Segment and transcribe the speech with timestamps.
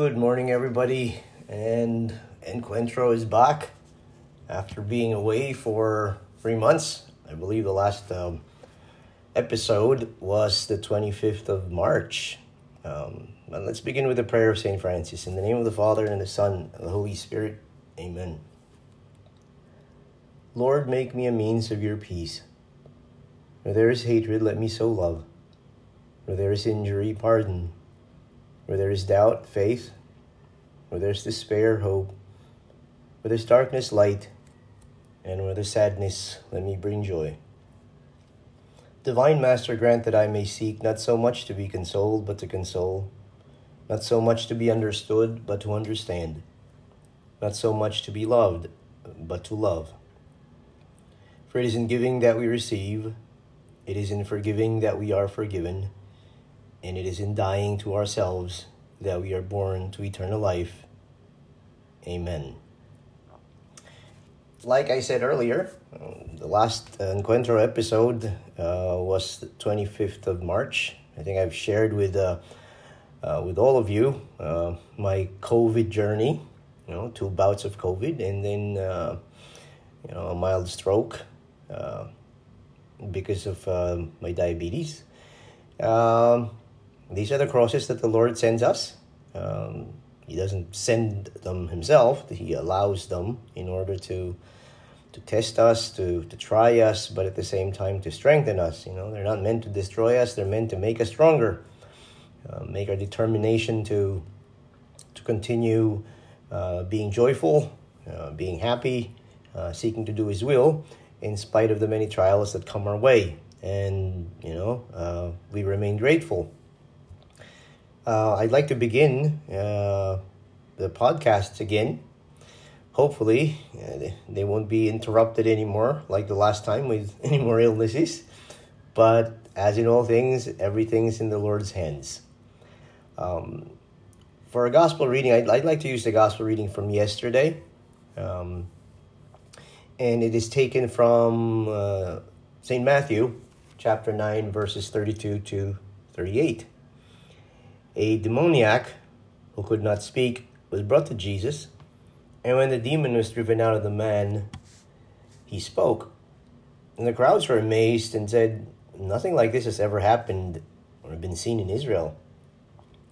[0.00, 1.20] Good morning, everybody.
[1.46, 2.18] And
[2.48, 3.72] Encuentro is back
[4.48, 7.02] after being away for three months.
[7.30, 8.40] I believe the last um,
[9.36, 12.38] episode was the 25th of March.
[12.82, 14.80] Um, let's begin with the prayer of St.
[14.80, 15.26] Francis.
[15.26, 17.60] In the name of the Father, and the Son, and the Holy Spirit.
[17.98, 18.40] Amen.
[20.54, 22.40] Lord, make me a means of your peace.
[23.64, 25.24] Where there is hatred, let me sow love.
[26.24, 27.74] Where there is injury, pardon.
[28.70, 29.90] Where there is doubt, faith.
[30.90, 32.14] Where there's despair, hope.
[33.20, 34.28] Where there's darkness, light.
[35.24, 37.36] And where there's sadness, let me bring joy.
[39.02, 42.46] Divine Master, grant that I may seek not so much to be consoled, but to
[42.46, 43.10] console,
[43.88, 46.40] not so much to be understood, but to understand,
[47.42, 48.68] not so much to be loved,
[49.18, 49.92] but to love.
[51.48, 53.14] For it is in giving that we receive,
[53.84, 55.90] it is in forgiving that we are forgiven
[56.82, 58.66] and it is in dying to ourselves
[59.00, 60.84] that we are born to eternal life.
[62.06, 62.54] Amen.
[64.64, 68.26] Like I said earlier, the last Encuentro episode
[68.58, 70.96] uh, was the 25th of March.
[71.16, 72.38] I think I've shared with uh,
[73.22, 76.40] uh, with all of you uh, my COVID journey.
[76.88, 79.18] You know, two bouts of COVID, and then uh,
[80.08, 81.20] you know a mild stroke
[81.70, 82.08] uh,
[83.10, 83.66] because of
[84.20, 85.04] my diabetes.
[85.78, 86.50] Um,
[87.10, 88.96] these are the crosses that the Lord sends us.
[89.34, 89.94] Um,
[90.26, 94.36] he doesn't send them himself, he allows them in order to
[95.12, 98.86] to test us, to, to try us, but at the same time to strengthen us.
[98.86, 101.64] You know, they're not meant to destroy us, they're meant to make us stronger,
[102.48, 104.22] uh, make our determination to,
[105.14, 106.04] to continue
[106.50, 107.76] uh, being joyful,
[108.08, 109.14] uh, being happy,
[109.54, 110.84] uh, seeking to do His will,
[111.20, 113.38] in spite of the many trials that come our way.
[113.62, 116.52] And, you know, uh, we remain grateful
[118.06, 120.18] uh, I'd like to begin uh,
[120.76, 122.00] the podcast again.
[122.92, 128.22] Hopefully, uh, they won't be interrupted anymore like the last time with any more illnesses.
[128.94, 132.22] But as in all things, everything's in the Lord's hands.
[133.16, 133.70] Um,
[134.48, 137.62] for a gospel reading, I'd, I'd, like to use the gospel reading from yesterday.
[138.16, 138.68] Um,
[139.98, 142.20] and it is taken from uh,
[142.62, 142.82] St.
[142.82, 143.40] Matthew,
[143.78, 145.78] chapter 9, verses 32 to
[146.14, 146.64] 38
[147.96, 148.86] a demoniac
[149.54, 151.68] who could not speak was brought to Jesus,
[152.44, 154.48] and when the demon was driven out of the man,
[155.44, 156.12] he spoke.
[156.96, 158.66] And the crowds were amazed and said,
[158.98, 160.62] Nothing like this has ever happened
[161.02, 162.16] or been seen in Israel.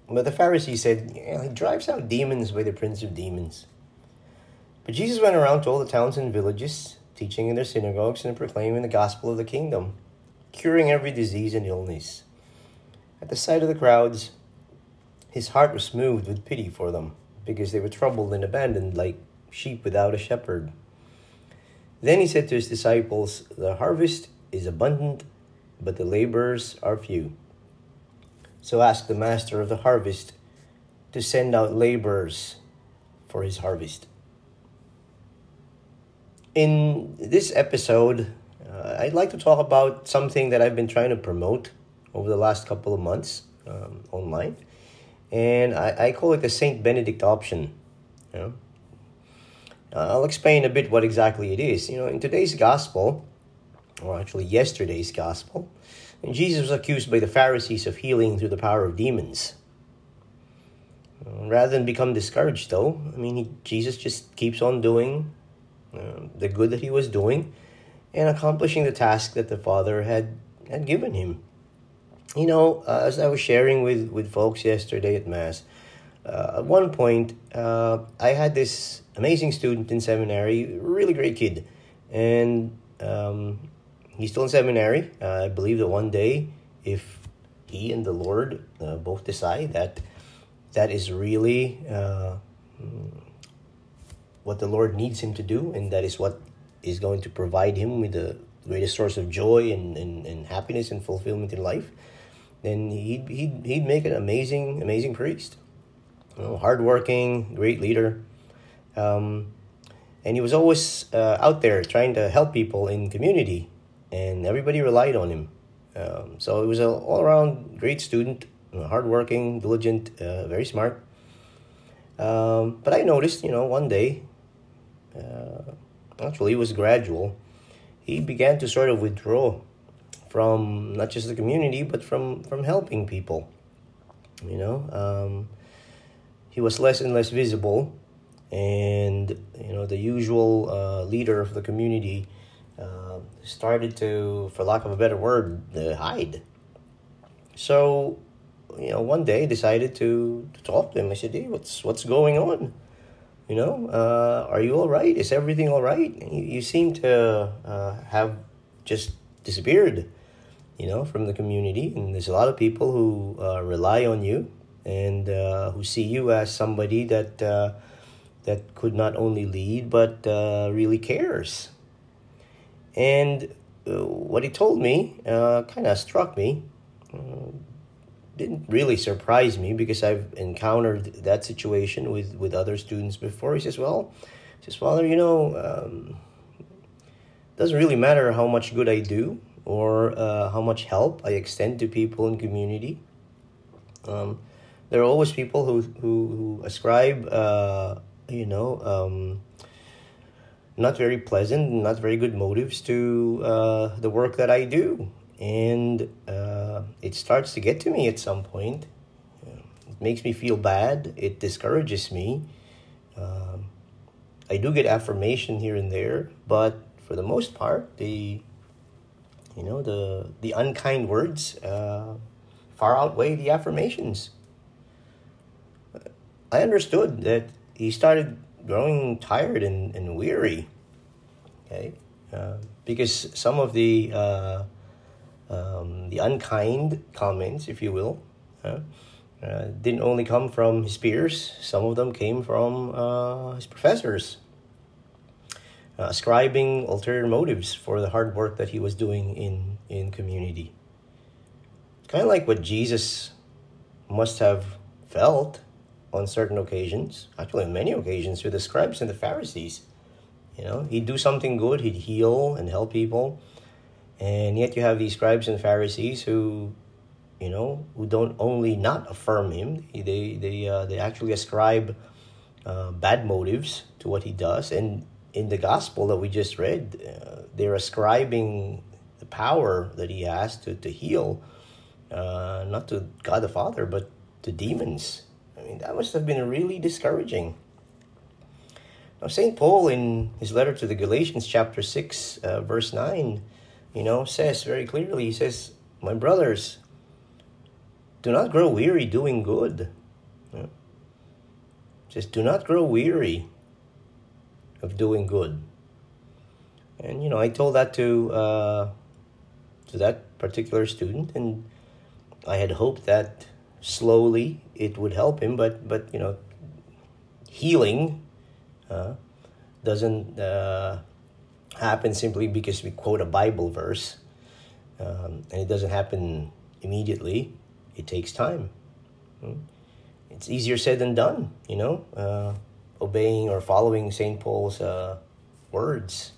[0.09, 3.67] But the Pharisees said, yeah, He drives out demons by the prince of demons.
[4.85, 8.37] But Jesus went around to all the towns and villages, teaching in their synagogues and
[8.37, 9.95] proclaiming the gospel of the kingdom,
[10.53, 12.23] curing every disease and illness.
[13.21, 14.31] At the sight of the crowds,
[15.31, 19.19] his heart was moved with pity for them, because they were troubled and abandoned like
[19.51, 20.73] sheep without a shepherd.
[22.03, 25.25] Then he said to his disciples, The harvest is abundant,
[25.81, 27.33] but the laborers are few.
[28.61, 30.33] So ask the master of the harvest
[31.13, 32.57] to send out laborers
[33.29, 34.07] for his harvest.
[36.55, 38.33] In this episode,
[38.69, 41.71] uh, I'd like to talk about something that I've been trying to promote
[42.15, 44.57] over the last couple of months um, online
[45.31, 47.73] and I, I call it the Saint Benedict option.
[48.33, 48.53] You know?
[49.93, 51.89] I'll explain a bit what exactly it is.
[51.89, 53.25] You know, in today's gospel,
[54.03, 55.69] or actually yesterday's gospel,
[56.31, 59.55] Jesus was accused by the Pharisees of healing through the power of demons.
[61.25, 65.33] Rather than become discouraged, though, I mean, he, Jesus just keeps on doing
[65.93, 67.53] uh, the good that he was doing
[68.15, 70.39] and accomplishing the task that the Father had,
[70.71, 71.43] had given him
[72.37, 75.63] you know, uh, as I was sharing with, with folks yesterday at Mass,
[76.25, 81.67] uh, at one point, uh, I had this amazing student in seminary, really great kid.
[82.11, 83.59] And um,
[84.09, 85.11] he's still in seminary.
[85.21, 86.49] Uh, I believe that one day,
[86.85, 87.19] if
[87.67, 90.01] he and the Lord uh, both decide that
[90.73, 92.37] that is really uh,
[94.45, 96.41] what the Lord needs him to do, and that is what
[96.83, 98.37] is going to provide him with the
[98.67, 101.91] greatest source of joy and, and, and happiness and fulfillment in life,
[102.63, 105.57] then he'd, he'd, he'd make an amazing, amazing priest.
[106.37, 108.21] You know, hardworking, great leader.
[108.97, 109.53] Um,
[110.25, 113.71] and he was always uh, out there trying to help people in community,
[114.11, 115.49] and everybody relied on him.
[115.97, 121.03] Um, so he was an all around great student, hardworking, diligent, uh, very smart.
[122.19, 124.23] Um, but I noticed, you know, one day,
[125.17, 125.73] uh,
[126.21, 127.37] actually, it was gradual,
[128.01, 129.61] he began to sort of withdraw
[130.29, 133.49] from not just the community but from from helping people
[134.45, 135.49] you know um,
[136.59, 137.95] he was less and less visible,
[138.51, 142.27] and you know the usual uh, leader of the community
[142.77, 146.43] uh, started to, for lack of a better word, uh, hide.
[147.55, 148.19] So,
[148.77, 151.13] you know, one day I decided to, to talk to him.
[151.13, 152.73] I said, "Hey, what's what's going on?
[153.49, 155.17] You know, uh, are you all right?
[155.17, 156.11] Is everything all right?
[156.33, 158.35] You, you seem to uh, have
[158.85, 159.13] just
[159.45, 160.11] disappeared."
[160.79, 161.93] You know, from the community.
[161.95, 164.51] And there's a lot of people who uh, rely on you
[164.87, 167.73] and uh, who see you as somebody that uh,
[168.45, 171.71] that could not only lead but uh, really cares.
[172.95, 173.55] And
[173.87, 176.63] uh, what he told me uh, kind of struck me.
[178.39, 183.55] didn't really surprise me because I've encountered that situation with, with other students before.
[183.55, 184.15] He says, "Well,
[184.61, 186.17] he says, Father, you know, um,
[187.57, 191.79] doesn't really matter how much good I do or uh, how much help I extend
[191.81, 192.99] to people in community.
[194.09, 194.41] Um,
[194.89, 197.97] there are always people who who, who ascribe, uh,
[198.29, 199.41] you know, um,
[200.77, 206.09] not very pleasant, not very good motives to uh, the work that I do, and
[206.27, 208.87] uh, it starts to get to me at some point.
[209.45, 211.13] It makes me feel bad.
[211.17, 212.43] It discourages me.
[213.17, 213.67] Um,
[214.49, 218.41] I do get affirmation here and there, but for the most part, the
[219.59, 222.15] you know, the the unkind words uh,
[222.77, 224.31] far outweigh the affirmations.
[226.53, 230.69] I understood that he started growing tired and, and weary.
[231.67, 231.93] Okay,
[232.33, 234.63] uh, because some of the uh,
[235.51, 238.23] um, the unkind comments, if you will,
[238.63, 238.79] uh,
[239.83, 241.59] didn't only come from his peers.
[241.61, 244.48] Some of them came from uh, his professors uh,
[245.99, 250.73] ascribing ulterior motives for the hard work that he was doing in, in community.
[252.07, 253.33] Kind of like what Jesus
[254.09, 254.79] must have
[255.09, 255.61] felt
[256.13, 259.83] on certain occasions, actually on many occasions, with the scribes and the Pharisees.
[260.57, 263.41] You know, he'd do something good, he'd heal and help people,
[264.19, 266.73] and yet you have these scribes and Pharisees who,
[267.41, 271.95] you know, who don't only not affirm him, they they uh, they actually ascribe
[272.67, 277.01] uh, bad motives to what he does, and in the gospel that we just read,
[277.07, 278.83] uh, they're ascribing
[279.19, 281.43] the power that he has to, to heal,
[282.11, 284.11] uh, not to God the Father, but
[284.43, 285.23] to demons.
[285.57, 287.57] I mean, that must have been really discouraging.
[289.21, 289.57] Now, St.
[289.57, 293.43] Paul, in his letter to the Galatians, chapter 6, uh, verse 9,
[293.93, 296.79] you know, says very clearly, he says, My brothers,
[298.23, 299.89] do not grow weary doing good.
[300.55, 300.67] Yeah.
[302.09, 303.49] Just do not grow weary
[304.83, 305.61] of doing good.
[307.01, 308.91] And you know, I told that to uh,
[309.89, 311.65] to that particular student, and
[312.47, 313.47] I had hoped that
[313.81, 315.57] slowly it would help him.
[315.57, 316.37] But but you know,
[317.49, 318.23] healing
[318.91, 319.15] uh,
[319.85, 320.99] doesn't uh,
[321.79, 324.17] happen simply because we quote a Bible verse,
[324.99, 326.51] um, and it doesn't happen
[326.83, 327.53] immediately.
[327.97, 328.71] It takes time.
[329.41, 329.55] Hmm?
[330.31, 332.05] It's easier said than done, you know.
[332.15, 332.55] Uh,
[333.01, 334.41] obeying or following St.
[334.41, 335.19] Paul's uh,
[335.71, 336.33] words.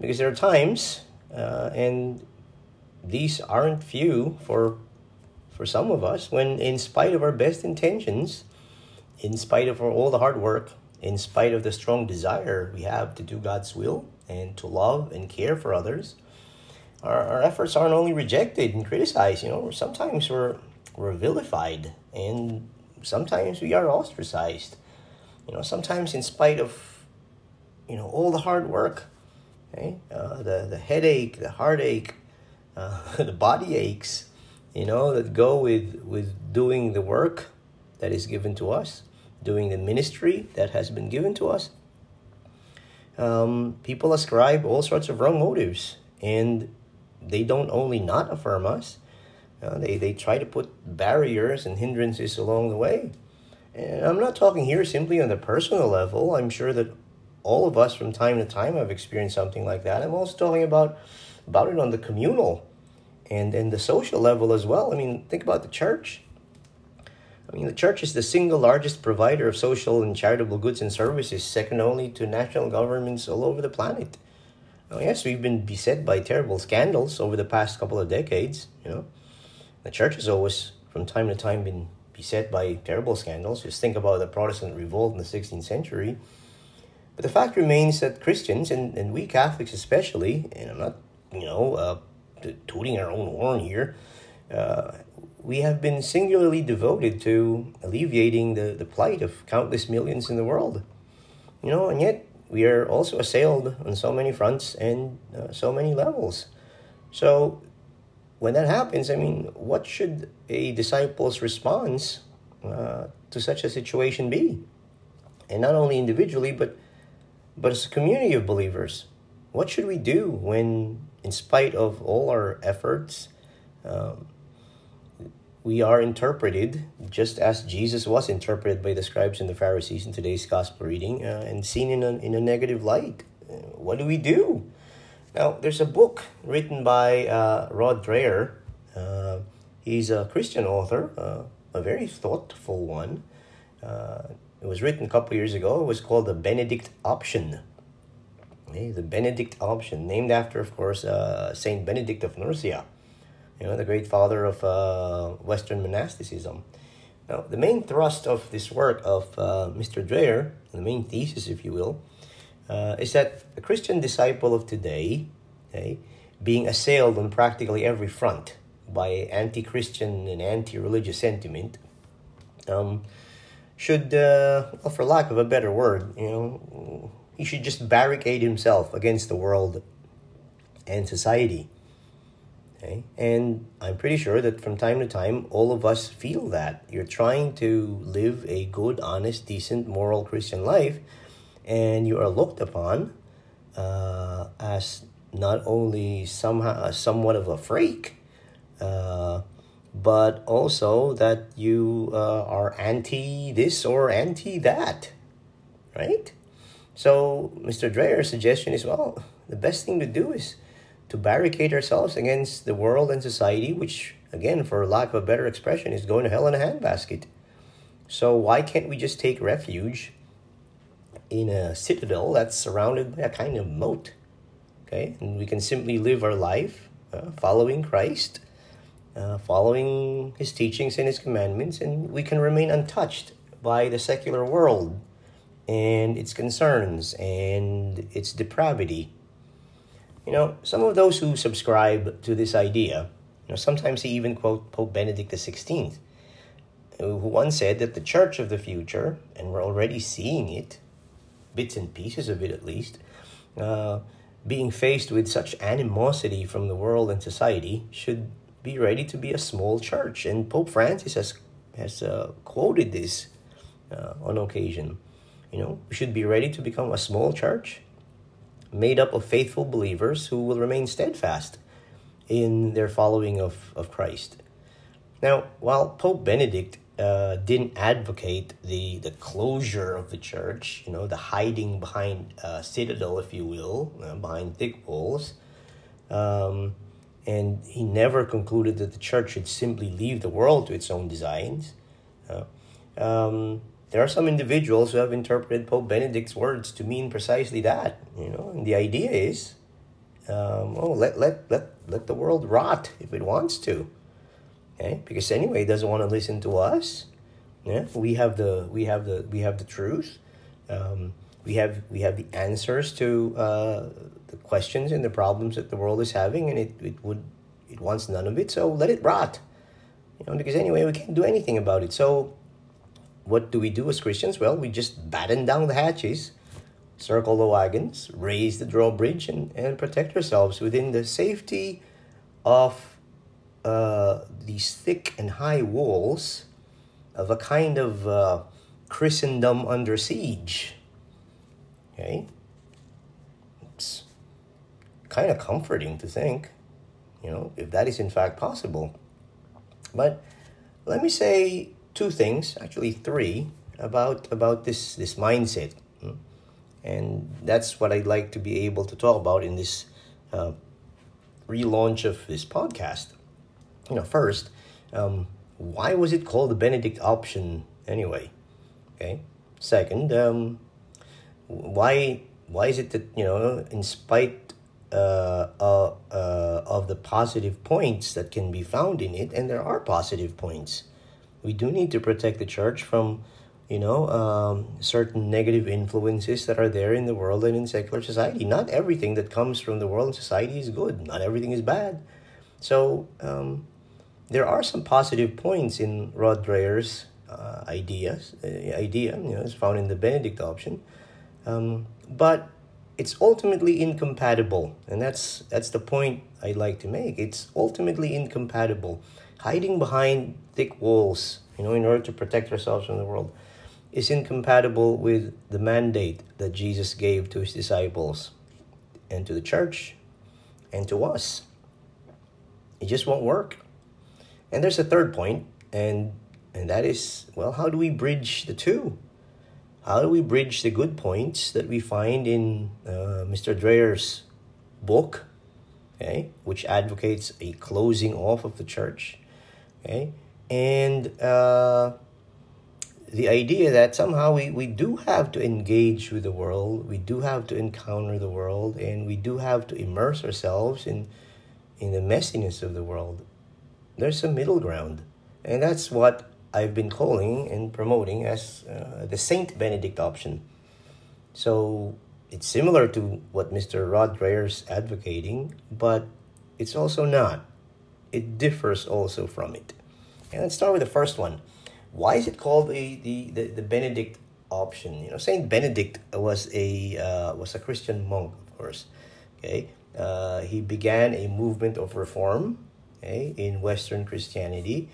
[0.00, 1.02] Because there are times,
[1.34, 2.26] uh, and
[3.04, 4.78] these aren't few for,
[5.50, 8.44] for some of us, when in spite of our best intentions,
[9.20, 13.14] in spite of all the hard work, in spite of the strong desire we have
[13.16, 16.14] to do God's will and to love and care for others,
[17.02, 20.56] our, our efforts aren't only rejected and criticized, you know, sometimes we're,
[20.96, 22.68] we're vilified and
[23.02, 24.76] sometimes we are ostracized
[25.46, 27.04] you know, sometimes in spite of,
[27.88, 29.04] you know, all the hard work,
[29.72, 32.14] okay, uh, the, the headache, the heartache,
[32.76, 34.28] uh, the body aches,
[34.74, 37.50] you know, that go with, with doing the work
[37.98, 39.02] that is given to us,
[39.42, 41.70] doing the ministry that has been given to us.
[43.18, 46.74] Um, people ascribe all sorts of wrong motives, and
[47.20, 48.98] they don't only not affirm us,
[49.62, 53.12] uh, they, they try to put barriers and hindrances along the way.
[53.74, 56.36] And I'm not talking here simply on the personal level.
[56.36, 56.94] I'm sure that
[57.42, 60.02] all of us from time to time have experienced something like that.
[60.02, 60.98] I'm also talking about
[61.48, 62.66] about it on the communal
[63.30, 64.92] and and the social level as well.
[64.92, 66.22] I mean, think about the church.
[67.50, 70.92] I mean, the church is the single largest provider of social and charitable goods and
[70.92, 74.16] services, second only to national governments all over the planet.
[74.90, 78.68] Now, yes, we've been beset by terrible scandals over the past couple of decades.
[78.84, 79.04] You know,
[79.82, 83.62] the church has always, from time to time, been beset by terrible scandals.
[83.62, 86.18] Just think about the Protestant revolt in the 16th century.
[87.16, 90.96] But the fact remains that Christians, and, and we Catholics especially, and I'm not,
[91.32, 91.98] you know, uh,
[92.66, 93.94] tooting our own horn here,
[94.52, 94.92] uh,
[95.42, 100.44] we have been singularly devoted to alleviating the, the plight of countless millions in the
[100.44, 100.82] world.
[101.62, 105.72] You know, and yet we are also assailed on so many fronts and uh, so
[105.72, 106.46] many levels.
[107.10, 107.62] So
[108.42, 112.26] when that happens, I mean, what should a disciple's response
[112.64, 114.58] uh, to such a situation be?
[115.48, 116.76] And not only individually, but
[117.56, 119.06] but as a community of believers,
[119.52, 123.28] what should we do when, in spite of all our efforts,
[123.84, 124.26] um,
[125.62, 130.12] we are interpreted just as Jesus was interpreted by the scribes and the Pharisees in
[130.12, 133.22] today's gospel reading uh, and seen in a, in a negative light?
[133.48, 134.66] Uh, what do we do?
[135.34, 138.52] Now, there's a book written by uh, Rod Dreher.
[138.94, 139.38] Uh,
[139.80, 143.22] he's a Christian author, uh, a very thoughtful one.
[143.82, 144.24] Uh,
[144.60, 145.80] it was written a couple years ago.
[145.80, 147.60] It was called The Benedict Option.
[148.68, 152.84] Okay, the Benedict Option, named after, of course, uh, Saint Benedict of Nursia,
[153.58, 156.62] you know, the great father of uh, Western monasticism.
[157.26, 160.06] Now, the main thrust of this work of Mr.
[160.06, 162.02] Dreher, the main thesis, if you will,
[162.68, 165.26] uh, is that a Christian disciple of today,
[165.70, 165.98] okay,
[166.42, 168.56] being assailed on practically every front
[168.92, 171.78] by anti Christian and anti religious sentiment,
[172.68, 173.02] um,
[173.76, 178.42] should, uh, well, for lack of a better word, you know, he should just barricade
[178.42, 179.82] himself against the world
[180.86, 181.68] and society.
[182.76, 183.04] Okay?
[183.16, 186.84] And I'm pretty sure that from time to time, all of us feel that.
[186.90, 190.98] You're trying to live a good, honest, decent, moral Christian life
[191.66, 193.12] and you are looked upon
[193.76, 198.16] uh, as not only somehow somewhat of a freak,
[198.80, 199.42] uh,
[199.94, 205.12] but also that you uh, are anti this or anti that,
[205.96, 206.32] right?
[206.94, 207.92] So Mr.
[207.92, 210.56] Dreher's suggestion is well, the best thing to do is
[211.08, 215.46] to barricade ourselves against the world and society, which again, for lack of a better
[215.46, 217.24] expression, is going to hell in a handbasket.
[218.08, 220.12] So why can't we just take refuge
[221.32, 224.12] in a citadel that's surrounded by a kind of moat.
[224.86, 228.40] Okay, and we can simply live our life uh, following Christ,
[229.16, 234.44] uh, following His teachings and His commandments, and we can remain untouched by the secular
[234.44, 235.00] world
[235.66, 239.10] and its concerns and its depravity.
[240.26, 243.08] You know, some of those who subscribe to this idea,
[243.46, 245.96] you know, sometimes they even quote Pope Benedict XVI,
[247.00, 250.78] who once said that the church of the future, and we're already seeing it,
[251.54, 252.98] bits and pieces of it at least,
[253.56, 254.00] uh,
[254.46, 258.30] being faced with such animosity from the world and society, should
[258.62, 260.26] be ready to be a small church.
[260.26, 261.34] And Pope Francis has
[261.76, 263.28] has uh, quoted this
[263.90, 264.98] uh, on occasion.
[265.50, 267.80] You know, we should be ready to become a small church
[268.72, 271.58] made up of faithful believers who will remain steadfast
[272.28, 274.42] in their following of, of Christ.
[275.22, 281.06] Now, while Pope Benedict uh, didn't advocate the the closure of the church, you know,
[281.06, 285.34] the hiding behind a citadel, if you will, uh, behind thick walls.
[286.10, 286.74] Um,
[287.26, 291.08] and he never concluded that the church should simply leave the world to its own
[291.08, 291.72] designs.
[292.28, 292.44] Uh,
[292.98, 298.00] um, there are some individuals who have interpreted Pope Benedict's words to mean precisely that.
[298.18, 299.54] You know, and the idea is,
[300.28, 303.88] um, oh, let let let let the world rot if it wants to.
[304.82, 305.00] Okay?
[305.04, 307.06] Because anyway, he doesn't want to listen to us.
[307.64, 310.18] Yeah, we have the we have the we have the truth.
[310.68, 311.12] Um,
[311.44, 313.88] we have we have the answers to uh,
[314.26, 317.22] the questions and the problems that the world is having, and it, it would
[317.70, 318.50] it wants none of it.
[318.50, 319.38] So let it rot.
[320.18, 321.92] You know, because anyway, we can't do anything about it.
[321.92, 322.34] So,
[323.24, 324.40] what do we do as Christians?
[324.40, 326.32] Well, we just batten down the hatches,
[326.96, 331.82] circle the wagons, raise the drawbridge, and, and protect ourselves within the safety
[332.44, 332.96] of
[333.64, 336.44] uh, these thick and high walls
[337.14, 338.42] of a kind of uh,
[338.88, 340.74] Christendom under siege.
[341.94, 342.26] Okay?
[343.62, 344.04] It's
[345.08, 346.50] kind of comforting to think,
[347.22, 348.94] you know, if that is in fact possible.
[349.94, 350.22] But
[350.84, 356.12] let me say two things, actually three, about about this this mindset, hmm?
[356.82, 359.86] and that's what I'd like to be able to talk about in this
[360.32, 360.52] uh,
[361.48, 363.08] relaunch of this podcast
[363.88, 364.50] you know, first,
[364.92, 365.26] um,
[365.58, 368.30] why was it called the Benedict option anyway?
[368.96, 369.20] Okay.
[369.60, 370.58] Second, um,
[371.46, 374.52] why why is it that you know, in spite
[374.92, 379.62] uh, uh, uh, of the positive points that can be found in it, and there
[379.62, 380.84] are positive points,
[381.42, 383.24] we do need to protect the church from
[383.68, 388.02] you know um, certain negative influences that are there in the world and in secular
[388.02, 388.44] society.
[388.44, 391.06] Not everything that comes from the world and society is good.
[391.06, 392.02] Not everything is bad.
[392.60, 393.66] So um,
[394.32, 398.46] there are some positive points in Rod Dreher's uh, ideas, uh,
[398.76, 400.82] idea, you know, it's found in the Benedict option,
[401.46, 402.48] um, but
[402.98, 407.18] it's ultimately incompatible, and that's that's the point I'd like to make.
[407.18, 409.00] It's ultimately incompatible.
[409.40, 413.32] Hiding behind thick walls, you know, in order to protect ourselves from the world,
[413.92, 418.30] is incompatible with the mandate that Jesus gave to his disciples
[419.10, 419.94] and to the church
[420.72, 421.42] and to us.
[422.80, 423.61] It just won't work.
[424.52, 426.12] And there's a third point, and
[426.54, 428.98] and that is, well, how do we bridge the two?
[429.84, 433.58] How do we bridge the good points that we find in uh, Mr.
[433.58, 434.22] Dreher's
[434.82, 435.24] book,
[436.00, 439.18] okay, which advocates a closing off of the church,
[439.82, 440.12] okay,
[440.50, 441.94] and uh,
[443.08, 447.20] the idea that somehow we, we do have to engage with the world, we do
[447.20, 451.08] have to encounter the world, and we do have to immerse ourselves in
[451.80, 453.24] in the messiness of the world.
[453.98, 455.02] There's a middle ground,
[455.44, 460.42] and that's what I've been calling and promoting as uh, the Saint Benedict option.
[461.34, 461.96] So
[462.30, 463.90] it's similar to what Mr.
[463.90, 466.06] Rod Dreher's advocating, but
[466.58, 467.44] it's also not.
[468.12, 469.72] It differs also from it.
[470.32, 471.40] And let's start with the first one.
[471.92, 474.18] Why is it called the, the, the, the Benedict
[474.50, 475.04] option?
[475.04, 478.86] You know, Saint Benedict was a uh, was a Christian monk, of course.
[479.38, 479.68] Okay,
[479.98, 482.58] uh, he began a movement of reform
[483.02, 484.88] okay, in Western Christianity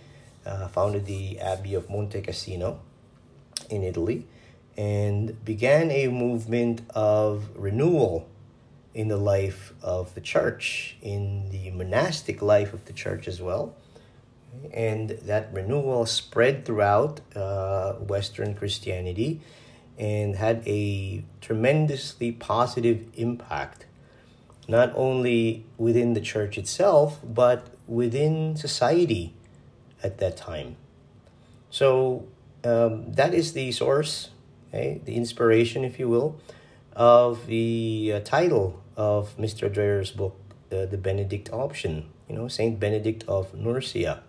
[0.47, 2.81] uh, founded the Abbey of Monte Cassino
[3.69, 4.27] in Italy
[4.77, 8.29] and began a movement of renewal
[8.95, 13.75] in the life of the church, in the monastic life of the church as well.
[14.73, 19.41] And that renewal spread throughout uh, Western Christianity
[19.99, 23.85] and had a tremendously positive impact,
[24.69, 29.35] not only within the church itself, but within society
[30.03, 30.77] at that time.
[31.71, 32.27] So
[32.63, 34.31] um, that is the source,
[34.69, 36.41] okay, the inspiration, if you will,
[36.95, 39.73] of the uh, title of Mr.
[39.73, 40.37] Dreher's book,
[40.71, 44.23] uh, The Benedict Option, you know, Saint Benedict of Nursia.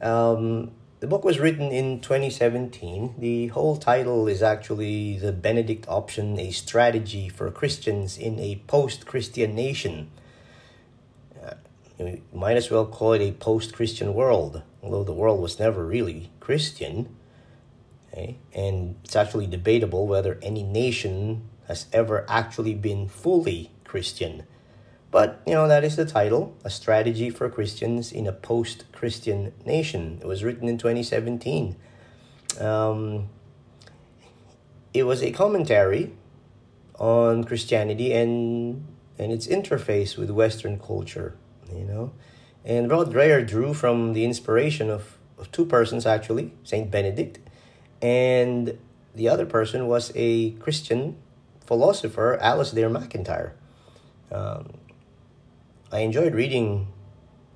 [0.00, 3.14] Um, the book was written in 2017.
[3.18, 9.06] The whole title is actually The Benedict Option A Strategy for Christians in a Post
[9.06, 10.10] Christian Nation
[12.04, 15.84] we might as well call it a post Christian world, although the world was never
[15.84, 17.14] really Christian.
[18.08, 18.38] Okay?
[18.54, 24.44] And it's actually debatable whether any nation has ever actually been fully Christian.
[25.10, 29.52] But, you know, that is the title A Strategy for Christians in a Post Christian
[29.66, 30.18] Nation.
[30.22, 31.76] It was written in 2017.
[32.60, 33.28] Um,
[34.94, 36.12] it was a commentary
[36.98, 38.86] on Christianity and,
[39.18, 41.36] and its interface with Western culture
[41.76, 42.12] you know.
[42.64, 47.38] And Rod Dreher drew from the inspiration of, of two persons, actually, Saint Benedict,
[48.02, 48.78] and
[49.14, 51.16] the other person was a Christian
[51.66, 53.54] philosopher, Alasdair MacIntyre.
[54.30, 54.74] Um,
[55.90, 56.88] I enjoyed reading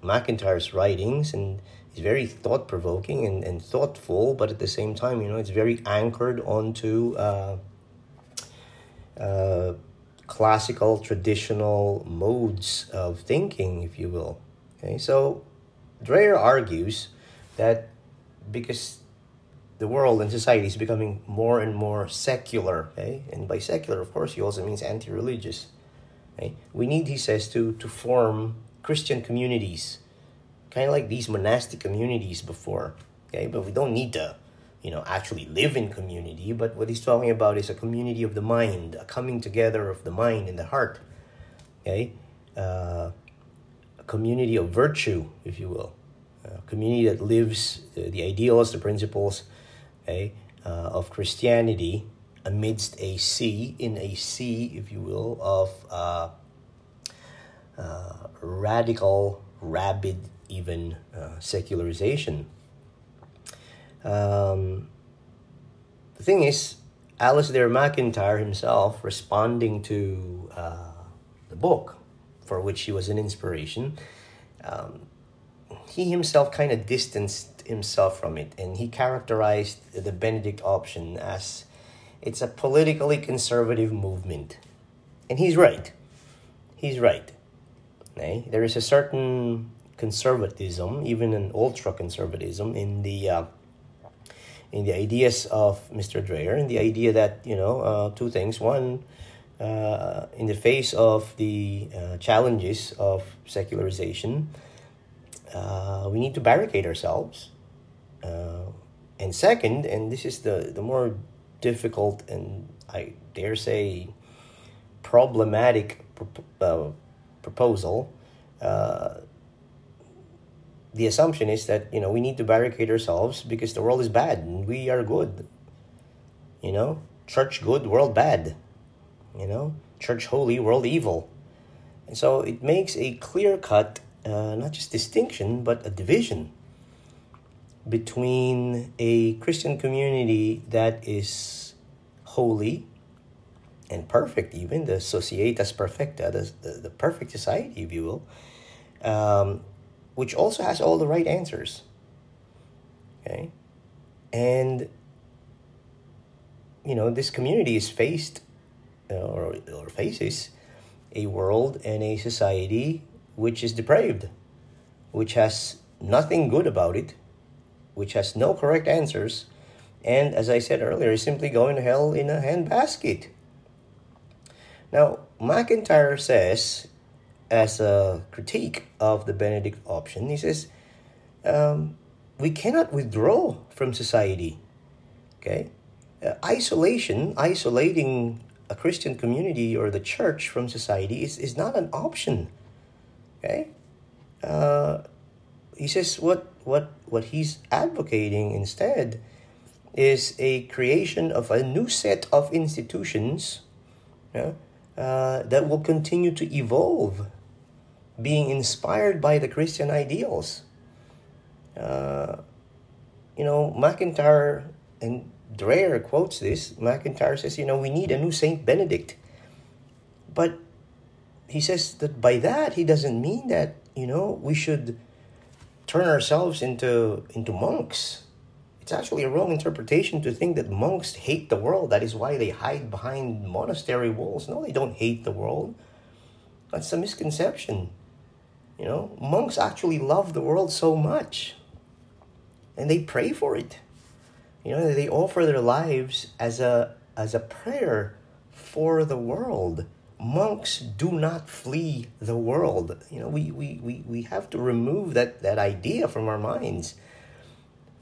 [0.03, 1.61] MacIntyre's writings, and
[1.93, 5.51] he's very thought provoking and, and thoughtful, but at the same time, you know, it's
[5.51, 7.15] very anchored onto.
[7.17, 7.59] Uh,
[9.19, 9.75] uh,
[10.27, 14.41] classical traditional modes of thinking, if you will.
[14.79, 15.45] Okay, so
[16.03, 17.09] Dreher argues
[17.57, 17.89] that
[18.51, 18.99] because
[19.79, 24.13] the world and society is becoming more and more secular, okay, and by secular, of
[24.13, 25.69] course, he also means anti-religious.
[26.37, 29.99] Okay, we need, he says, to to form Christian communities,
[30.71, 32.95] kind of like these monastic communities before.
[33.29, 34.37] Okay, but we don't need to
[34.85, 38.35] you know actually live in community but what he's talking about is a community of
[38.35, 41.01] the mind a coming together of the mind and the heart
[41.81, 42.13] okay?
[42.57, 43.11] Uh,
[43.99, 45.95] a community of virtue if you will.
[46.45, 49.45] A community that lives the, the ideals the principles
[50.05, 50.33] okay
[50.65, 52.05] uh, of christianity
[52.45, 56.29] amidst a sea in a sea if you will of uh,
[57.79, 62.47] uh radical rabid even uh, secularization
[64.05, 64.89] um,
[66.17, 66.77] the thing is,
[67.21, 70.93] Alasdair MacIntyre himself, responding to uh,
[71.49, 71.97] the book
[72.45, 73.99] for which he was an inspiration,
[74.63, 75.01] um,
[75.89, 81.65] he himself kind of distanced himself from it and he characterized the Benedict option as
[82.21, 84.59] it's a politically conservative movement.
[85.29, 85.93] And he's right.
[86.77, 87.31] He's right.
[88.17, 88.45] Okay?
[88.51, 93.45] There is a certain conservatism, even an ultra conservatism, in the uh,
[94.75, 96.21] in the ideas of Mr.
[96.21, 98.59] Dreher, and the idea that you know uh, two things.
[98.59, 99.05] One,
[99.61, 104.49] uh, in the face of the uh, challenges of secularization,
[105.55, 107.51] uh, we need to barricade ourselves.
[108.25, 108.67] Uh,
[109.21, 111.15] and second, and this is the, the more
[111.61, 114.09] difficult and I dare say
[115.03, 116.05] problematic
[116.61, 116.91] uh,
[117.43, 118.13] proposal,
[120.95, 124.09] the assumption is that you know we need to barricade ourselves because the world is
[124.09, 125.47] bad and we are good.
[126.63, 128.57] You know, church good, world bad.
[129.37, 131.29] You know, church holy, world evil.
[132.07, 136.53] And so it makes a clear cut, uh, not just distinction, but a division
[137.89, 141.75] between a Christian community that is
[142.25, 142.87] holy
[143.91, 148.23] and perfect, even the societas perfecta, the, the, the perfect society, if you will,
[149.03, 149.61] um,
[150.15, 151.83] which also has all the right answers.
[153.21, 153.51] Okay?
[154.33, 154.89] And,
[156.85, 158.41] you know, this community is faced
[159.11, 160.51] or, or faces
[161.15, 163.03] a world and a society
[163.37, 164.29] which is depraved,
[165.13, 167.15] which has nothing good about it,
[167.95, 169.47] which has no correct answers,
[170.05, 173.29] and as I said earlier, is simply going to hell in a handbasket.
[174.93, 176.89] Now, MacIntyre says,
[177.55, 180.67] as a critique of the Benedict option, he says,
[181.45, 181.97] um,
[182.39, 184.59] we cannot withdraw from society.
[185.39, 185.71] Okay?
[186.21, 191.89] Uh, isolation, isolating a Christian community or the church from society is, is not an
[191.93, 192.49] option.
[193.39, 193.69] Okay?
[194.43, 195.03] Uh,
[195.77, 199.21] he says what, what, what he's advocating instead
[199.95, 203.61] is a creation of a new set of institutions
[204.35, 204.51] uh,
[204.97, 207.27] that will continue to evolve,
[208.21, 210.63] being inspired by the Christian ideals.
[211.77, 212.37] Uh,
[213.37, 214.65] you know, MacIntyre
[215.01, 216.79] and Dreher quotes this.
[216.79, 219.17] MacIntyre says, you know, we need a new Saint Benedict.
[220.33, 220.59] But
[221.49, 224.99] he says that by that he doesn't mean that, you know, we should
[225.87, 228.25] turn ourselves into into monks.
[228.81, 231.91] It's actually a wrong interpretation to think that monks hate the world.
[231.91, 234.49] That is why they hide behind monastery walls.
[234.49, 235.75] No, they don't hate the world.
[236.71, 237.91] That's a misconception.
[238.79, 241.55] You know, monks actually love the world so much.
[242.77, 243.79] And they pray for it.
[244.65, 248.17] You know, they offer their lives as a as a prayer
[248.53, 249.87] for the world.
[250.19, 252.97] Monks do not flee the world.
[253.11, 256.95] You know, we, we, we, we have to remove that, that idea from our minds.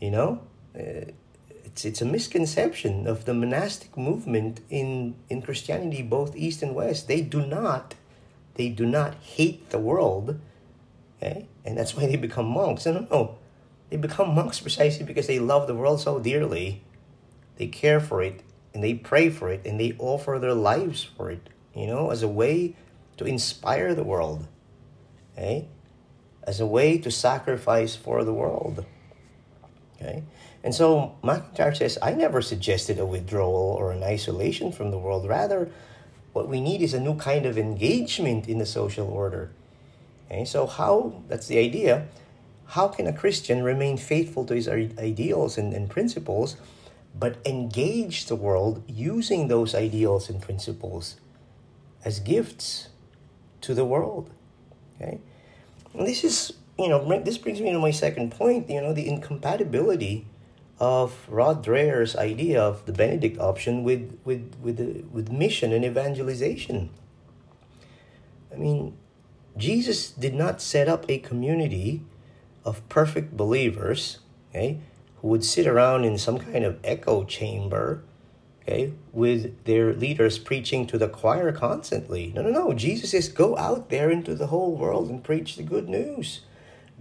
[0.00, 0.40] You know,
[0.74, 1.10] uh,
[1.64, 7.08] it's, it's a misconception of the monastic movement in, in Christianity, both East and West.
[7.08, 7.94] They do not,
[8.54, 10.38] they do not hate the world.
[11.22, 11.46] Okay?
[11.64, 12.84] And that's why they become monks.
[12.84, 13.38] No, no, no.
[13.90, 16.82] They become monks precisely because they love the world so dearly.
[17.56, 18.42] They care for it
[18.74, 22.22] and they pray for it and they offer their lives for it, you know, as
[22.22, 22.74] a way
[23.18, 24.48] to inspire the world.
[25.34, 25.68] Okay?
[26.42, 28.84] As a way to sacrifice for the world.
[29.96, 30.24] Okay?
[30.64, 35.28] And so MacIntyre says, I never suggested a withdrawal or an isolation from the world.
[35.28, 35.70] Rather,
[36.32, 39.52] what we need is a new kind of engagement in the social order.
[40.32, 42.06] Okay, so how, that's the idea,
[42.68, 46.56] how can a Christian remain faithful to his ideals and, and principles,
[47.14, 51.16] but engage the world using those ideals and principles
[52.02, 52.88] as gifts
[53.60, 54.30] to the world?
[54.96, 55.18] Okay,
[55.92, 58.70] and this is you know this brings me to my second point.
[58.70, 60.26] You know the incompatibility
[60.80, 66.88] of Rod Dreher's idea of the Benedict option with with with with mission and evangelization.
[68.50, 68.96] I mean,
[69.56, 72.02] Jesus did not set up a community
[72.64, 74.18] of perfect believers,
[74.50, 74.80] okay,
[75.16, 78.02] who would sit around in some kind of echo chamber,
[78.62, 82.32] okay, with their leaders preaching to the choir constantly.
[82.34, 82.72] No, no, no.
[82.72, 86.42] Jesus says, go out there into the whole world and preach the good news.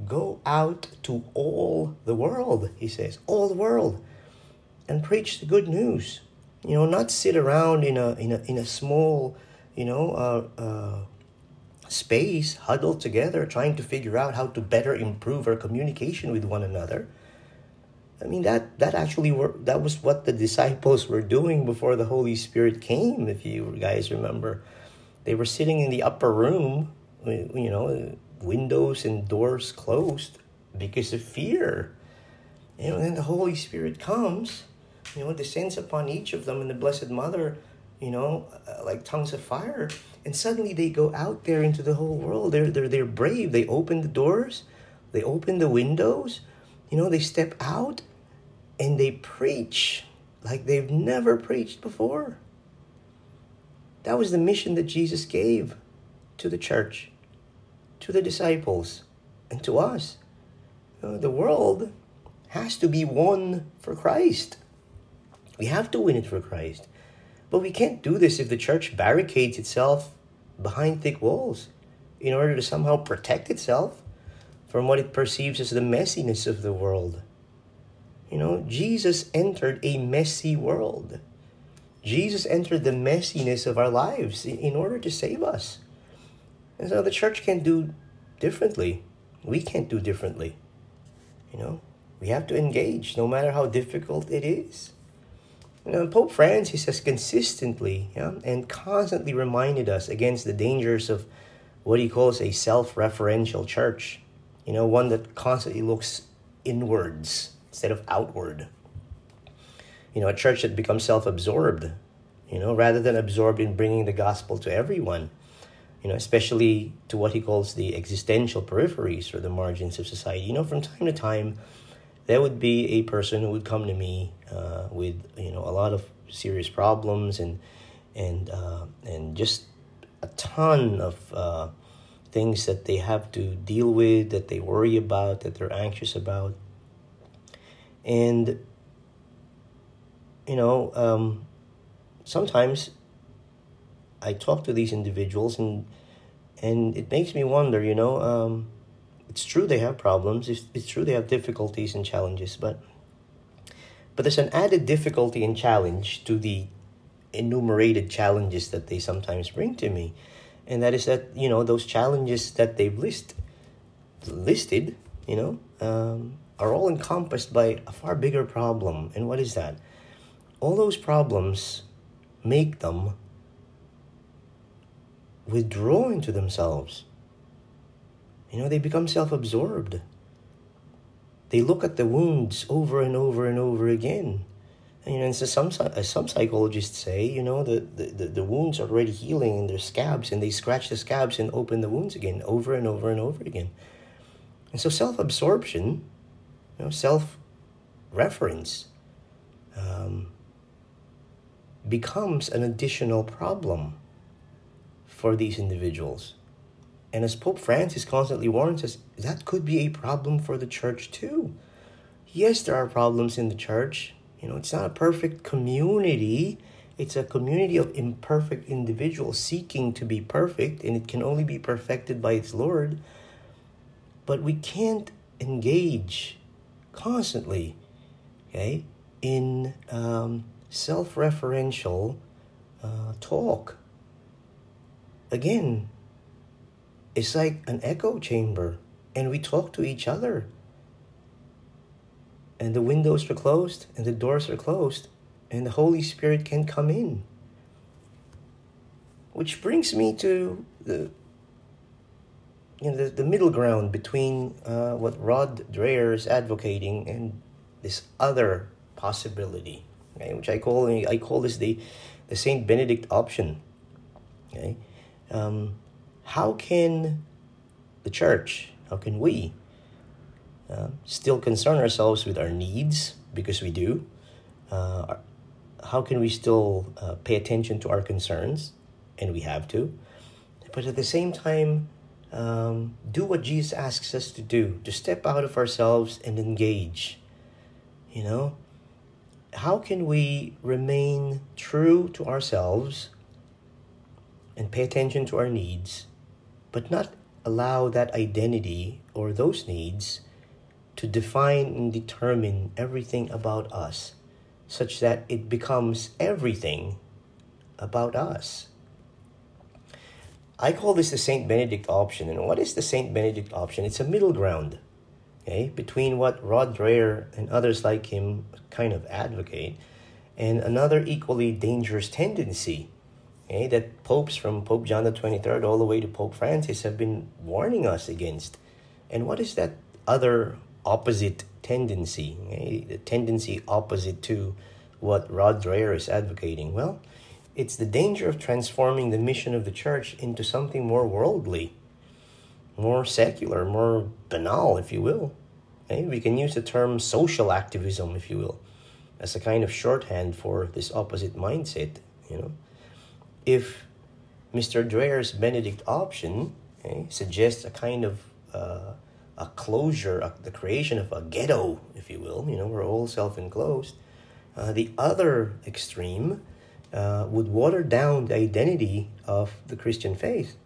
[0.08, 4.04] Go out to all the world, he says, all the world,
[4.88, 6.22] and preach the good news.
[6.64, 9.36] You know, not sit around in a in a in a small,
[9.76, 11.06] you know, uh, uh,
[11.92, 16.64] space, huddled together, trying to figure out how to better improve our communication with one
[16.64, 17.08] another.
[18.22, 22.06] I mean that that actually were that was what the disciples were doing before the
[22.06, 23.28] Holy Spirit came.
[23.28, 24.64] If you guys remember,
[25.26, 26.94] they were sitting in the upper room,
[27.26, 30.38] you know, windows and doors closed
[30.78, 31.92] because of fear.
[32.80, 34.64] You know, and then the Holy Spirit comes,
[35.16, 37.58] you know, descends upon each of them, and the Blessed Mother,
[38.00, 39.90] you know, uh, like tongues of fire,
[40.24, 42.52] and suddenly they go out there into the whole world.
[42.52, 43.52] They're they're they're brave.
[43.52, 44.64] They open the doors,
[45.12, 46.42] they open the windows,
[46.90, 48.02] you know, they step out,
[48.80, 50.06] and they preach
[50.44, 52.38] like they've never preached before.
[54.04, 55.76] That was the mission that Jesus gave
[56.38, 57.12] to the church
[58.02, 59.04] to the disciples
[59.50, 60.18] and to us.
[61.02, 61.92] You know, the world
[62.50, 64.58] has to be won for Christ.
[65.58, 66.88] We have to win it for Christ.
[67.52, 70.12] But we can't do this if the church barricades itself
[70.60, 71.68] behind thick walls
[72.20, 74.02] in order to somehow protect itself
[74.68, 77.22] from what it perceives as the messiness of the world.
[78.32, 81.20] You know, Jesus entered a messy world.
[82.04, 85.80] Jesus entered the messiness of our lives in, order to save us.
[86.80, 87.94] And so the church can do
[88.40, 89.04] differently.
[89.44, 90.56] We can't do differently.
[91.52, 91.82] You know,
[92.22, 94.92] we have to engage no matter how difficult it is.
[95.86, 101.26] You know, Pope Francis has consistently yeah, and constantly reminded us against the dangers of
[101.84, 104.22] what he calls a self referential church.
[104.65, 106.24] You know, one that constantly looks
[106.63, 108.67] inwards instead of outward.
[110.13, 111.89] You know, a church that becomes self absorbed,
[112.50, 115.32] you know, rather than absorbed in bringing the gospel to everyone,
[116.04, 120.41] you know, especially to what he calls the existential peripheries or the margins of society.
[120.41, 121.58] You know, from time to time,
[122.32, 125.74] there would be a person who would come to me uh, with, you know, a
[125.82, 127.60] lot of serious problems and,
[128.15, 129.65] and, uh, and just
[130.22, 131.67] a ton of uh,
[132.32, 136.56] things that they have to deal with, that they worry about, that they're anxious about.
[138.06, 138.65] And,
[140.48, 141.46] you know, um,
[142.24, 142.91] sometimes
[144.22, 145.86] I talk to these individuals and
[146.62, 148.67] and it makes me wonder, you know, um,
[149.32, 152.84] it's true they have problems, it's, it's true they have difficulties and challenges, but
[154.13, 156.67] but there's an added difficulty and challenge to the
[157.32, 160.13] enumerated challenges that they sometimes bring to me.
[160.67, 163.34] And that is that, you know, those challenges that they've list,
[164.28, 169.12] listed, you know, um, are all encompassed by a far bigger problem.
[169.15, 169.78] And what is that?
[170.60, 171.84] All those problems
[172.44, 173.13] make them
[175.48, 177.06] withdraw into themselves.
[178.52, 180.02] You know, they become self absorbed.
[181.50, 184.46] They look at the wounds over and over and over again.
[185.06, 188.44] And, you know, and so some, as some psychologists say, you know, the, the, the
[188.44, 191.90] wounds are already healing and they're scabs, and they scratch the scabs and open the
[191.90, 193.72] wounds again over and over and over again.
[194.72, 196.04] And so self absorption
[196.78, 197.38] you know, self
[198.12, 198.88] reference
[199.76, 200.32] um,
[201.88, 203.98] becomes an additional problem
[205.08, 206.36] for these individuals.
[207.13, 211.12] And as Pope Francis constantly warns us, that could be a problem for the church
[211.12, 211.54] too.
[212.32, 214.13] Yes, there are problems in the church.
[214.39, 216.58] You know, it's not a perfect community.
[216.97, 221.60] It's a community of imperfect individuals seeking to be perfect, and it can only be
[221.60, 222.97] perfected by its Lord.
[224.26, 226.38] But we can't engage
[226.93, 227.76] constantly,
[228.50, 228.86] okay,
[229.21, 232.15] in um, self referential
[232.84, 233.78] uh, talk.
[235.32, 235.89] Again,
[237.15, 238.78] it's like an echo chamber,
[239.15, 240.47] and we talk to each other.
[242.60, 245.08] And the windows are closed, and the doors are closed,
[245.50, 247.24] and the Holy Spirit can come in.
[249.34, 251.10] Which brings me to the
[252.82, 257.39] you know, the, the middle ground between uh, what Rod Dreher is advocating and
[257.84, 261.80] this other possibility, okay, which I call I call this the
[262.28, 263.62] the Saint Benedict option.
[264.50, 264.78] Okay,
[265.30, 265.76] um,
[266.32, 267.26] how can
[268.04, 269.52] the church, how can we
[270.70, 274.06] uh, still concern ourselves with our needs because we do?
[274.72, 275.15] Uh,
[275.84, 278.72] how can we still uh, pay attention to our concerns,
[279.20, 279.94] and we have to,
[280.72, 281.89] but at the same time
[282.32, 287.20] um, do what Jesus asks us to do, to step out of ourselves and engage.
[288.13, 288.56] You know,
[289.52, 293.10] how can we remain true to ourselves
[294.56, 296.06] and pay attention to our needs,
[296.72, 300.22] but not allow that identity or those needs
[300.96, 304.14] to define and determine everything about us,
[304.68, 306.98] such that it becomes everything
[307.80, 308.68] about us?
[310.60, 312.30] I call this the Saint Benedict option.
[312.30, 313.84] And what is the Saint Benedict option?
[313.84, 314.78] It's a middle ground,
[315.42, 319.78] okay, between what Rod Dreher and others like him kind of advocate,
[320.38, 322.90] and another equally dangerous tendency,
[323.52, 326.84] okay, that popes from Pope John the Twenty Third all the way to Pope Francis
[326.84, 328.58] have been warning us against.
[329.10, 329.74] And what is that
[330.08, 332.38] other opposite tendency?
[332.48, 332.86] Okay?
[332.88, 334.56] The tendency opposite to
[335.00, 336.74] what Rod Dreher is advocating?
[336.74, 337.00] Well
[337.56, 341.74] it's the danger of transforming the mission of the church into something more worldly,
[342.78, 345.34] more secular, more banal, if you will.
[345.86, 346.06] Okay?
[346.06, 348.60] We can use the term social activism, if you will,
[349.20, 351.98] as a kind of shorthand for this opposite mindset.
[352.30, 352.52] You know,
[353.46, 353.86] if
[354.54, 354.88] Mr.
[354.88, 358.22] Dreher's Benedict option okay, suggests a kind of
[358.54, 358.94] uh,
[359.38, 362.46] a closure, a, the creation of a ghetto, if you will.
[362.50, 363.96] You know, we're all self enclosed.
[364.56, 366.42] Uh, the other extreme
[366.94, 370.58] uh, would water down the identity of the Christian faith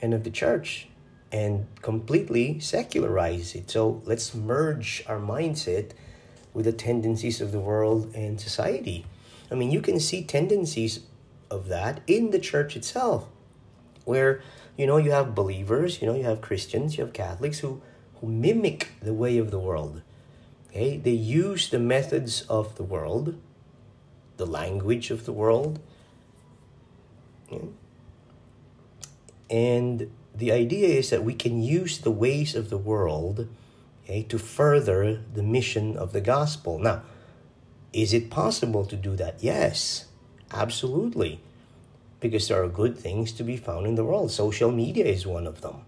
[0.00, 0.88] and of the church
[1.32, 3.70] and completely secularize it.
[3.70, 5.90] So let's merge our mindset
[6.54, 9.04] with the tendencies of the world and society.
[9.50, 11.00] I mean, you can see tendencies
[11.50, 13.26] of that in the church itself,
[14.04, 14.42] where
[14.76, 17.82] you know you have believers, you know you have Christians, you have Catholics who
[18.20, 20.02] who mimic the way of the world.
[20.68, 23.38] Okay, they use the methods of the world,
[24.36, 25.80] the language of the world,
[29.48, 33.48] and the idea is that we can use the ways of the world
[34.04, 36.78] okay, to further the mission of the gospel.
[36.78, 37.02] Now,
[37.92, 39.42] is it possible to do that?
[39.42, 40.06] Yes,
[40.52, 41.40] absolutely.
[42.20, 44.30] Because there are good things to be found in the world.
[44.30, 45.82] Social media is one of them.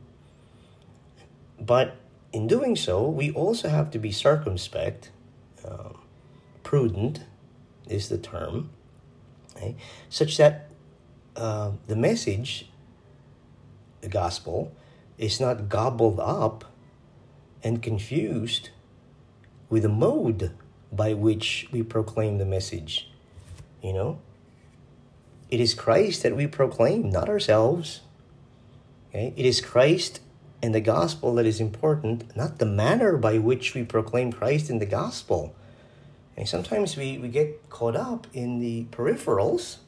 [1.61, 1.97] But
[2.33, 5.11] in doing so, we also have to be circumspect,
[5.66, 5.99] um,
[6.62, 7.21] prudent
[7.88, 8.71] is the term,
[9.57, 9.75] okay,
[10.09, 10.68] such that
[11.37, 12.68] uh, the message
[14.01, 14.73] the gospel
[15.16, 16.64] is not gobbled up
[17.64, 18.71] and confused
[19.68, 20.53] with the mode
[20.92, 23.11] by which we proclaim the message.
[23.83, 24.18] You know?
[25.50, 28.00] It is Christ that we proclaim, not ourselves.
[29.11, 29.32] Okay?
[29.37, 30.20] It is Christ
[30.62, 34.78] and the gospel that is important, not the manner by which we proclaim Christ in
[34.78, 35.54] the gospel.
[36.37, 39.78] And sometimes we, we get caught up in the peripherals.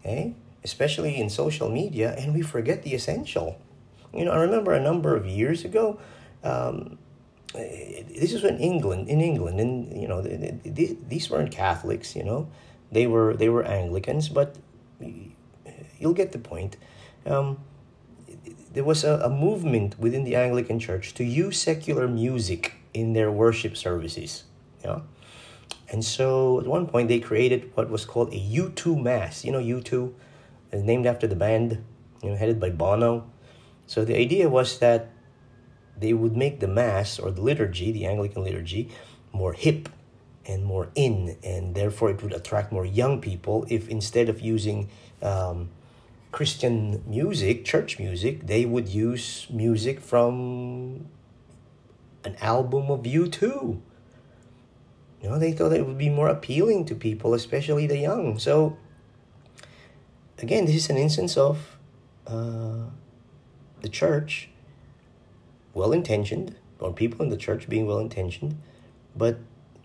[0.00, 0.34] Okay?
[0.66, 3.56] especially in social media, and we forget the essential.
[4.12, 6.00] You know, I remember a number of years ago.
[6.42, 6.98] Um,
[7.54, 12.16] this is in England, in England, and you know, these weren't Catholics.
[12.16, 12.48] You know,
[12.92, 14.56] they were they were Anglicans, but
[15.98, 16.76] you'll get the point.
[17.24, 17.58] Um,
[18.72, 23.30] there was a, a movement within the Anglican Church to use secular music in their
[23.30, 24.44] worship services.
[24.84, 25.02] Know?
[25.88, 29.44] And so at one point they created what was called a U2 Mass.
[29.44, 30.12] You know, U2,
[30.72, 31.84] is named after the band,
[32.22, 33.30] you know, headed by Bono.
[33.86, 35.10] So the idea was that
[35.98, 38.90] they would make the mass or the liturgy, the Anglican liturgy,
[39.32, 39.88] more hip
[40.48, 44.88] and more in, and therefore it would attract more young people if instead of using
[45.22, 45.70] um,
[46.32, 51.06] Christian music, church music, they would use music from
[52.24, 53.80] an album of U2.
[55.22, 58.38] You know, they thought it would be more appealing to people, especially the young.
[58.38, 58.76] So
[60.38, 61.78] again, this is an instance of
[62.26, 62.90] uh,
[63.80, 64.50] the church,
[65.74, 68.60] well intentioned, or people in the church being well intentioned,
[69.16, 69.38] but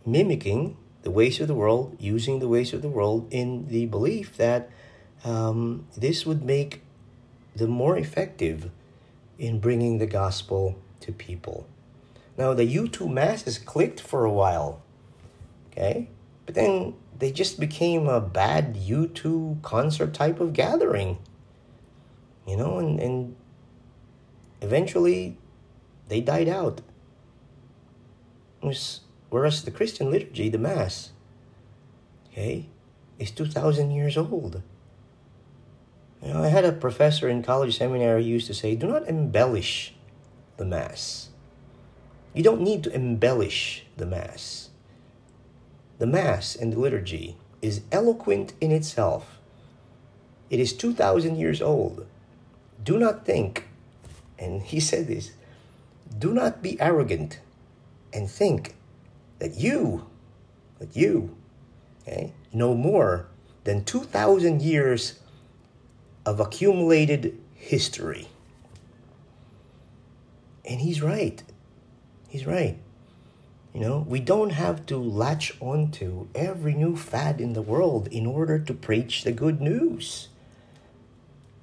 [0.06, 4.38] mimicking the ways of the world, using the ways of the world in the belief
[4.38, 4.70] that
[5.24, 6.82] um, this would make
[7.56, 8.70] them more effective
[9.38, 11.68] in bringing the gospel to people.
[12.38, 14.82] Now, the U2 masses clicked for a while,
[15.72, 16.10] okay?
[16.46, 21.20] But then they just became a bad U2 concert type of gathering.
[22.48, 23.36] You know, and, and
[24.62, 25.38] eventually
[26.08, 26.82] they died out.
[29.32, 31.12] Whereas the Christian liturgy, the Mass,
[32.28, 32.68] okay,
[33.18, 34.62] is 2,000 years old.
[36.22, 39.96] You know, I had a professor in college seminary used to say, do not embellish
[40.58, 41.30] the Mass.
[42.34, 44.70] You don't need to embellish the Mass.
[45.98, 49.40] The Mass and the liturgy is eloquent in itself.
[50.50, 52.06] It is 2,000 years old.
[52.84, 53.70] Do not think,
[54.38, 55.32] and he said this,
[56.20, 57.40] do not be arrogant
[58.12, 58.76] and think
[59.42, 60.06] that you,
[60.78, 61.36] that you,
[62.04, 63.26] okay, know more
[63.64, 65.20] than 2,000 years
[66.28, 68.28] of accumulated history.
[70.64, 71.42] And he's right.
[72.30, 72.78] He's right.
[73.74, 78.28] You know, we don't have to latch onto every new fad in the world in
[78.28, 80.28] order to preach the good news.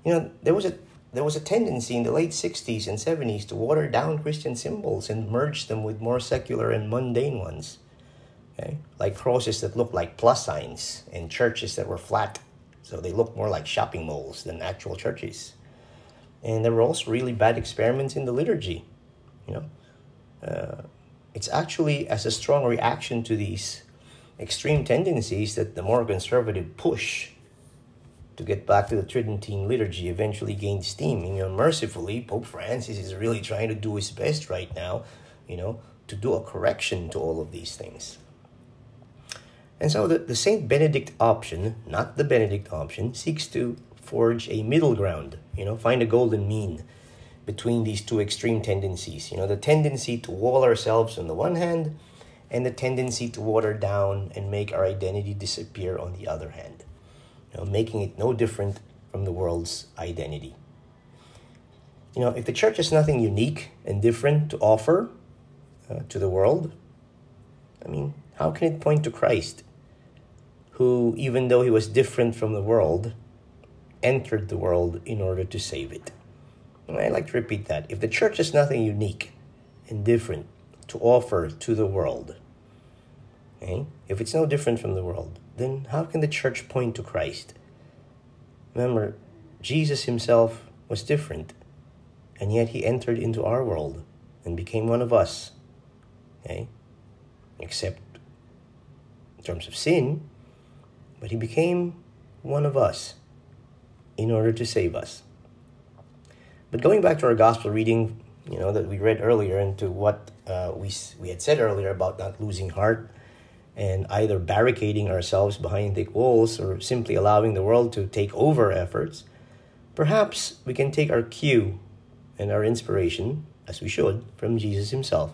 [0.05, 0.75] You know, there was a
[1.13, 5.09] there was a tendency in the late 60s and 70s to water down Christian symbols
[5.09, 7.79] and merge them with more secular and mundane ones.
[8.59, 8.79] Okay?
[8.99, 12.41] Like crosses that looked like plus signs and churches that were flat.
[12.83, 15.55] So they looked more like shopping malls than actual churches.
[16.43, 18.85] And there were also really bad experiments in the liturgy.
[19.47, 19.65] You know,
[20.47, 20.83] uh,
[21.35, 23.83] it's actually as a strong reaction to these
[24.39, 27.31] extreme tendencies that the more conservative push
[28.39, 31.25] to get back to the Tridentine liturgy eventually gained steam.
[31.25, 35.03] You know, mercifully, Pope Francis is really trying to do his best right now,
[35.49, 38.19] you know, to do a correction to all of these things.
[39.81, 40.69] And so the, the St.
[40.69, 46.01] Benedict option, not the Benedict option, seeks to forge a middle ground, you know, find
[46.01, 46.85] a golden mean
[47.45, 49.33] between these two extreme tendencies.
[49.33, 51.99] You know, the tendency to wall ourselves on the one hand,
[52.53, 56.78] and the tendency to water down and make our identity disappear on the other hand.
[57.59, 58.79] Know, making it no different
[59.11, 60.55] from the world's identity.
[62.15, 65.11] You know, if the church has nothing unique and different to offer
[65.91, 66.73] uh, to the world,
[67.85, 69.65] I mean, how can it point to Christ,
[70.73, 73.13] who, even though he was different from the world,
[74.05, 76.13] entered the world in order to save it?
[76.87, 77.87] And I like to repeat that.
[77.89, 79.33] If the church has nothing unique
[79.89, 80.47] and different
[80.89, 82.37] to offer to the world,
[83.61, 87.03] okay, if it's no different from the world, then how can the church point to
[87.03, 87.55] Christ?
[88.75, 89.17] Remember,
[89.61, 91.53] Jesus himself was different,
[92.41, 94.05] and yet he entered into our world
[94.45, 95.53] and became one of us.
[96.45, 96.69] Okay?
[97.59, 98.01] Except
[99.37, 100.29] in terms of sin,
[101.21, 101.95] but he became
[102.43, 103.15] one of us
[104.17, 105.23] in order to save us.
[106.71, 109.91] But going back to our gospel reading, you know, that we read earlier, and to
[109.91, 113.11] what uh, we, we had said earlier about not losing heart
[113.79, 118.73] and either barricading ourselves behind thick walls or simply allowing the world to take over
[118.73, 119.23] efforts,
[119.95, 121.79] perhaps we can take our cue
[122.39, 125.33] and our inspiration, as we should, from Jesus himself,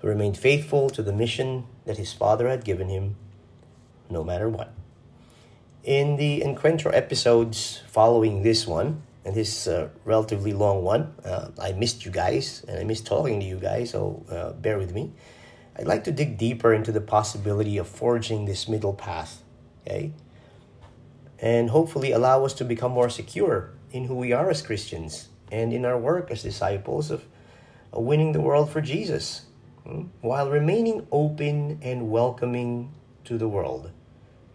[0.00, 3.16] who remained faithful to the mission that his Father had given him,
[4.08, 4.72] no matter what.
[5.84, 11.72] In the Encuentro episodes following this one, and this uh, relatively long one, uh, I
[11.72, 15.12] missed you guys, and I missed talking to you guys, so uh, bear with me.
[15.78, 19.42] I'd like to dig deeper into the possibility of forging this middle path,
[19.86, 20.12] okay?
[21.38, 25.72] And hopefully allow us to become more secure in who we are as Christians and
[25.72, 27.24] in our work as disciples of,
[27.92, 29.46] winning the world for Jesus,
[29.84, 30.06] hmm?
[30.20, 32.92] while remaining open and welcoming
[33.24, 33.90] to the world.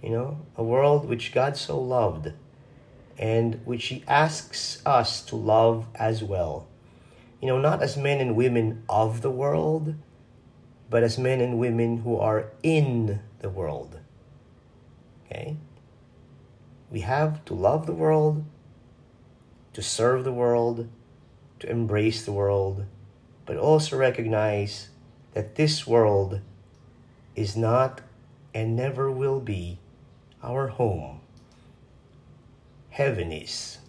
[0.01, 2.33] You know, a world which God so loved
[3.17, 6.67] and which He asks us to love as well.
[7.41, 9.95] You know, not as men and women of the world
[10.93, 13.99] but as men and women who are in the world.
[15.25, 15.57] Okay?
[16.91, 18.45] We have to love the world,
[19.73, 20.87] to serve the world,
[21.61, 22.85] to embrace the world,
[23.47, 24.89] but also recognize
[25.33, 26.41] that this world
[27.35, 28.01] is not
[28.53, 29.79] and never will be
[30.43, 31.21] our home.
[32.91, 33.79] Heaven is.